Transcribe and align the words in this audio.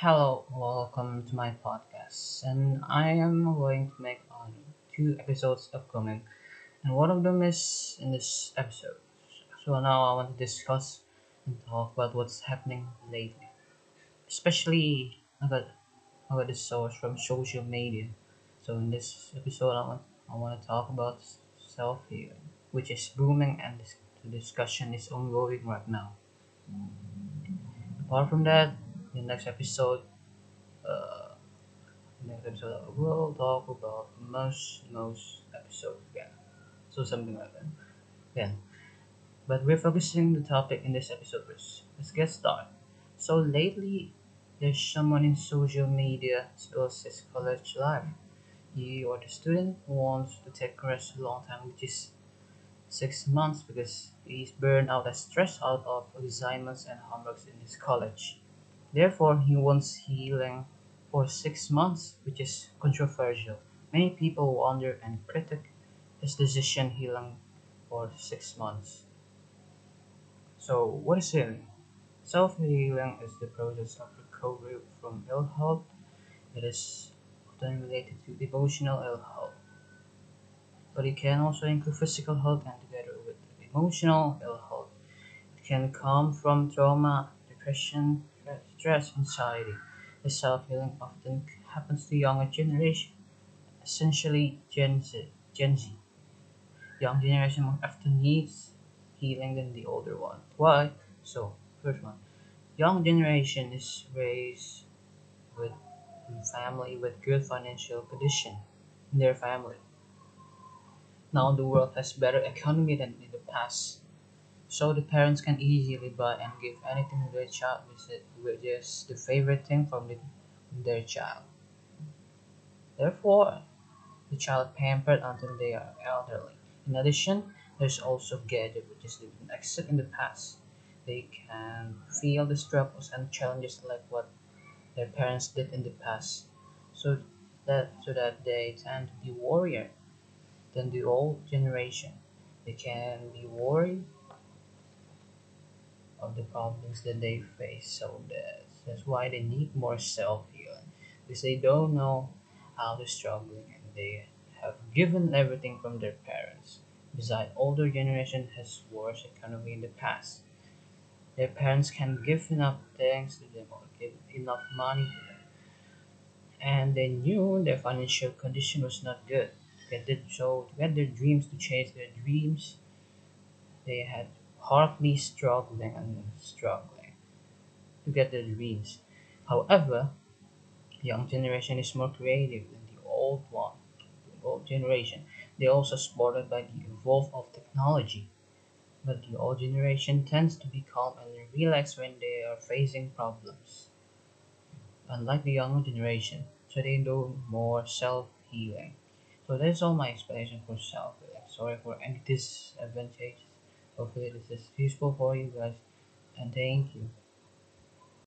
Hello, 0.00 0.46
welcome 0.50 1.24
to 1.24 1.34
my 1.34 1.50
podcast. 1.62 2.42
And 2.42 2.80
I 2.88 3.10
am 3.10 3.44
going 3.44 3.90
to 3.90 4.02
make 4.02 4.20
on 4.30 4.54
two 4.96 5.14
episodes 5.18 5.68
upcoming, 5.74 6.22
and 6.84 6.94
one 6.96 7.10
of 7.10 7.22
them 7.22 7.42
is 7.42 7.96
in 8.00 8.12
this 8.12 8.52
episode. 8.56 8.96
So 9.64 9.80
now 9.80 10.02
I 10.04 10.14
want 10.14 10.32
to 10.38 10.44
discuss 10.44 11.00
and 11.46 11.58
talk 11.68 11.92
about 11.94 12.14
what's 12.14 12.40
happening 12.42 12.88
lately, 13.10 13.48
especially 14.28 15.18
about 15.42 15.66
about 16.30 16.48
the 16.48 16.54
source 16.54 16.94
from 16.96 17.18
social 17.18 17.64
media. 17.64 18.08
So 18.62 18.74
in 18.78 18.90
this 18.90 19.32
episode, 19.36 19.72
I 19.76 19.86
want 19.88 20.02
I 20.32 20.36
want 20.36 20.60
to 20.62 20.66
talk 20.68 20.90
about 20.90 21.20
self 21.58 22.00
healing, 22.08 22.42
which 22.72 22.90
is 22.90 23.08
booming, 23.16 23.60
and 23.62 23.80
this, 23.80 23.96
the 24.24 24.30
discussion 24.30 24.94
is 24.94 25.08
ongoing 25.10 25.66
right 25.66 25.88
now. 25.88 26.14
Apart 28.06 28.28
from 28.28 28.44
that, 28.44 28.70
in 29.18 29.26
next 29.26 29.46
episode, 29.48 30.02
uh, 30.88 31.34
next 32.26 32.46
episode 32.46 32.82
we'll 32.96 33.34
talk 33.34 33.68
about 33.68 34.08
most 34.20 34.84
most 34.90 35.42
episodes 35.54 36.00
again. 36.12 36.32
So 36.90 37.04
something 37.04 37.36
like 37.38 37.52
that. 37.54 37.66
yeah 38.36 38.52
But 39.48 39.64
we're 39.64 39.78
focusing 39.78 40.34
the 40.34 40.42
topic 40.48 40.82
in 40.84 40.92
this 40.92 41.10
episode 41.10 41.46
first. 41.46 41.82
Let's 41.98 42.12
get 42.12 42.30
started. 42.30 42.68
So 43.16 43.38
lately 43.38 44.14
there's 44.60 44.78
someone 44.80 45.24
in 45.24 45.34
social 45.36 45.88
media 45.88 46.50
spills 46.56 47.02
his 47.02 47.24
college 47.32 47.76
life. 47.76 48.04
He 48.74 49.04
or 49.04 49.18
the 49.20 49.28
student 49.28 49.78
wants 49.86 50.38
to 50.44 50.50
take 50.50 50.82
rest 50.82 51.16
a 51.16 51.22
long 51.22 51.44
time, 51.46 51.66
which 51.68 51.82
is 51.84 52.12
six 52.88 53.26
months 53.26 53.62
because 53.62 54.12
he's 54.26 54.50
burned 54.52 54.90
out 54.90 55.06
and 55.06 55.16
stressed 55.16 55.62
out 55.62 55.84
of 55.86 56.06
assignments 56.24 56.86
and 56.86 57.00
homeworks 57.10 57.46
in 57.48 57.60
his 57.60 57.76
college. 57.76 58.40
Therefore, 58.98 59.38
he 59.38 59.56
wants 59.56 59.94
healing 59.94 60.66
for 61.10 61.26
six 61.28 61.70
months, 61.70 62.16
which 62.24 62.40
is 62.40 62.70
controversial. 62.80 63.58
Many 63.94 64.10
people 64.10 64.54
wonder 64.54 65.00
and 65.02 65.26
critique 65.28 65.70
his 66.20 66.34
decision 66.34 66.90
healing 66.90 67.38
for 67.88 68.12
six 68.16 68.58
months. 68.58 69.06
So, 70.58 70.84
what 70.86 71.18
is 71.18 71.30
healing? 71.32 71.66
Self 72.24 72.58
healing 72.58 73.18
is 73.22 73.38
the 73.40 73.46
process 73.48 73.98
of 74.00 74.08
recovery 74.18 74.76
from 75.00 75.26
ill 75.30 75.46
health. 75.56 75.84
It 76.54 76.64
is 76.64 77.12
often 77.48 77.82
related 77.82 78.24
to 78.26 78.36
emotional 78.44 79.02
ill 79.02 79.18
health, 79.22 79.54
but 80.94 81.06
it 81.06 81.16
can 81.16 81.40
also 81.40 81.66
include 81.66 81.96
physical 81.96 82.34
health 82.34 82.62
and 82.66 82.74
together 82.82 83.16
with 83.26 83.36
emotional 83.62 84.38
ill 84.42 84.58
health. 84.68 84.88
It 85.58 85.64
can 85.64 85.92
come 85.92 86.32
from 86.32 86.70
trauma, 86.72 87.30
depression, 87.48 88.24
stress, 88.78 89.16
anxiety. 89.16 89.74
The 90.22 90.30
self 90.30 90.68
healing 90.68 90.96
often 91.00 91.46
happens 91.68 92.06
to 92.08 92.16
younger 92.16 92.50
generation, 92.50 93.12
essentially 93.84 94.62
Gen 94.70 95.02
Z. 95.02 95.32
Gen 95.54 95.76
Z. 95.76 95.96
Young 97.00 97.20
generation 97.20 97.64
more 97.64 97.78
often 97.82 98.22
needs 98.22 98.74
healing 99.16 99.56
than 99.56 99.72
the 99.72 99.86
older 99.86 100.16
one. 100.16 100.42
Why? 100.56 100.92
So, 101.24 101.56
first 101.82 102.02
one, 102.04 102.20
young 102.76 103.04
generation 103.04 103.72
is 103.72 104.06
raised 104.14 104.84
with 105.58 105.72
family 106.52 106.96
with 106.96 107.22
good 107.22 107.44
financial 107.46 108.02
condition 108.02 108.58
in 109.12 109.18
their 109.18 109.34
family. 109.34 109.76
Now 111.32 111.52
the 111.52 111.64
world 111.66 111.94
has 111.96 112.12
better 112.12 112.36
economy 112.40 112.94
than 112.94 113.14
in 113.22 113.30
the 113.30 113.38
past. 113.38 114.02
So 114.68 114.92
the 114.92 115.02
parents 115.02 115.40
can 115.42 115.60
easily 115.60 116.10
buy 116.10 116.36
and 116.36 116.52
give 116.62 116.76
anything 116.88 117.26
to 117.26 117.32
their 117.32 117.48
child 117.48 117.82
which 117.88 118.64
is, 118.64 119.04
the 119.08 119.16
favorite 119.16 119.66
thing 119.66 119.86
from 119.86 120.08
the, 120.08 120.18
their 120.72 121.02
child. 121.04 121.44
Therefore, 122.98 123.62
the 124.30 124.36
child 124.36 124.74
pampered 124.76 125.20
until 125.22 125.56
they 125.58 125.74
are 125.74 125.96
elderly. 126.04 126.54
In 126.86 126.96
addition, 126.96 127.54
there's 127.78 128.00
also 128.00 128.38
gadget 128.40 128.88
which 128.90 129.04
is 129.04 129.20
an 129.22 129.50
exit 129.52 129.88
in 129.88 129.96
the 129.98 130.04
past. 130.04 130.58
They 131.06 131.22
can 131.22 132.02
feel 132.20 132.46
the 132.46 132.56
struggles 132.56 133.12
and 133.12 133.30
challenges 133.32 133.84
like 133.84 134.04
what 134.10 134.30
their 134.96 135.08
parents 135.08 135.48
did 135.48 135.72
in 135.74 135.84
the 135.84 135.90
past. 135.90 136.48
So 136.94 137.22
that 137.66 137.92
so 138.04 138.12
that 138.14 138.44
they 138.44 138.72
tend 138.78 139.08
to 139.08 139.14
be 139.16 139.32
warrior 139.32 139.90
than 140.74 140.90
the 140.90 141.02
old 141.04 141.46
generation. 141.46 142.14
They 142.64 142.72
can 142.74 143.30
be 143.30 143.46
worried 143.46 144.04
of 146.20 146.36
the 146.36 146.42
problems 146.44 147.02
that 147.02 147.20
they 147.20 147.42
face. 147.58 147.88
So 147.88 148.22
that's, 148.28 148.80
that's 148.86 149.06
why 149.06 149.28
they 149.28 149.42
need 149.42 149.74
more 149.76 149.98
self 149.98 150.46
healing 150.52 150.92
because 151.26 151.42
they 151.42 151.56
don't 151.56 151.94
know 151.94 152.30
how 152.76 152.96
they're 152.96 153.06
struggling 153.06 153.64
and 153.74 153.82
they 153.94 154.26
have 154.62 154.74
given 154.94 155.34
everything 155.34 155.78
from 155.80 155.98
their 155.98 156.12
parents. 156.26 156.80
Besides, 157.14 157.52
older 157.56 157.88
generation 157.88 158.48
has 158.56 158.82
worse 158.90 159.26
economy 159.36 159.72
in 159.72 159.80
the 159.80 159.88
past. 159.88 160.42
Their 161.36 161.48
parents 161.48 161.90
can 161.90 162.22
give 162.22 162.50
enough 162.50 162.80
things 162.98 163.38
to 163.38 163.44
them 163.54 163.68
or 163.70 163.80
give 163.98 164.12
enough 164.34 164.60
money 164.76 165.04
to 165.04 165.26
them, 165.26 165.40
and 166.60 166.94
they 166.94 167.08
knew 167.08 167.62
their 167.64 167.78
financial 167.78 168.30
condition 168.30 168.82
was 168.82 169.02
not 169.02 169.26
good. 169.26 169.50
Get 169.90 170.06
their, 170.06 170.18
so 170.30 170.68
to 170.70 170.76
get 170.76 170.94
their 170.94 171.06
dreams 171.06 171.48
to 171.48 171.56
chase 171.56 171.90
their 171.92 172.10
dreams, 172.22 172.76
they 173.86 174.02
had 174.02 174.28
hardly 174.68 175.16
struggling 175.16 175.94
and 175.96 176.24
struggling 176.38 177.12
to 178.04 178.10
get 178.10 178.30
their 178.30 178.42
dreams. 178.42 179.00
However, 179.48 180.10
the 181.00 181.08
young 181.08 181.28
generation 181.28 181.78
is 181.78 181.94
more 181.94 182.10
creative 182.10 182.64
than 182.70 182.80
the 182.94 183.08
old 183.08 183.44
one, 183.50 183.76
the 183.98 184.46
old 184.46 184.66
generation. 184.66 185.24
They 185.58 185.66
also 185.66 185.96
supported 185.96 186.50
by 186.50 186.62
the 186.62 186.80
evolve 186.92 187.30
of 187.34 187.52
technology. 187.52 188.28
But 189.04 189.22
the 189.22 189.38
old 189.38 189.60
generation 189.60 190.24
tends 190.24 190.56
to 190.58 190.66
be 190.66 190.84
calm 190.92 191.14
and 191.18 191.30
relaxed 191.54 191.98
when 191.98 192.14
they 192.20 192.44
are 192.44 192.60
facing 192.60 193.10
problems, 193.10 193.90
unlike 195.08 195.44
the 195.44 195.52
younger 195.52 195.88
generation. 195.90 196.44
So 196.68 196.82
they 196.82 196.98
do 196.98 197.40
more 197.48 197.86
self-healing. 197.86 198.94
So 199.46 199.56
that's 199.56 199.82
all 199.82 199.94
my 199.94 200.10
explanation 200.10 200.60
for 200.66 200.78
self-healing. 200.78 201.48
Sorry 201.48 201.78
for 201.82 201.98
any 202.04 202.20
disadvantages. 202.26 203.40
Hopefully 203.98 204.30
this 204.30 204.50
is 204.50 204.70
useful 204.78 205.14
for 205.18 205.36
you 205.36 205.52
guys 205.58 205.74
and 206.38 206.54
thank 206.54 206.94
you. 206.94 207.10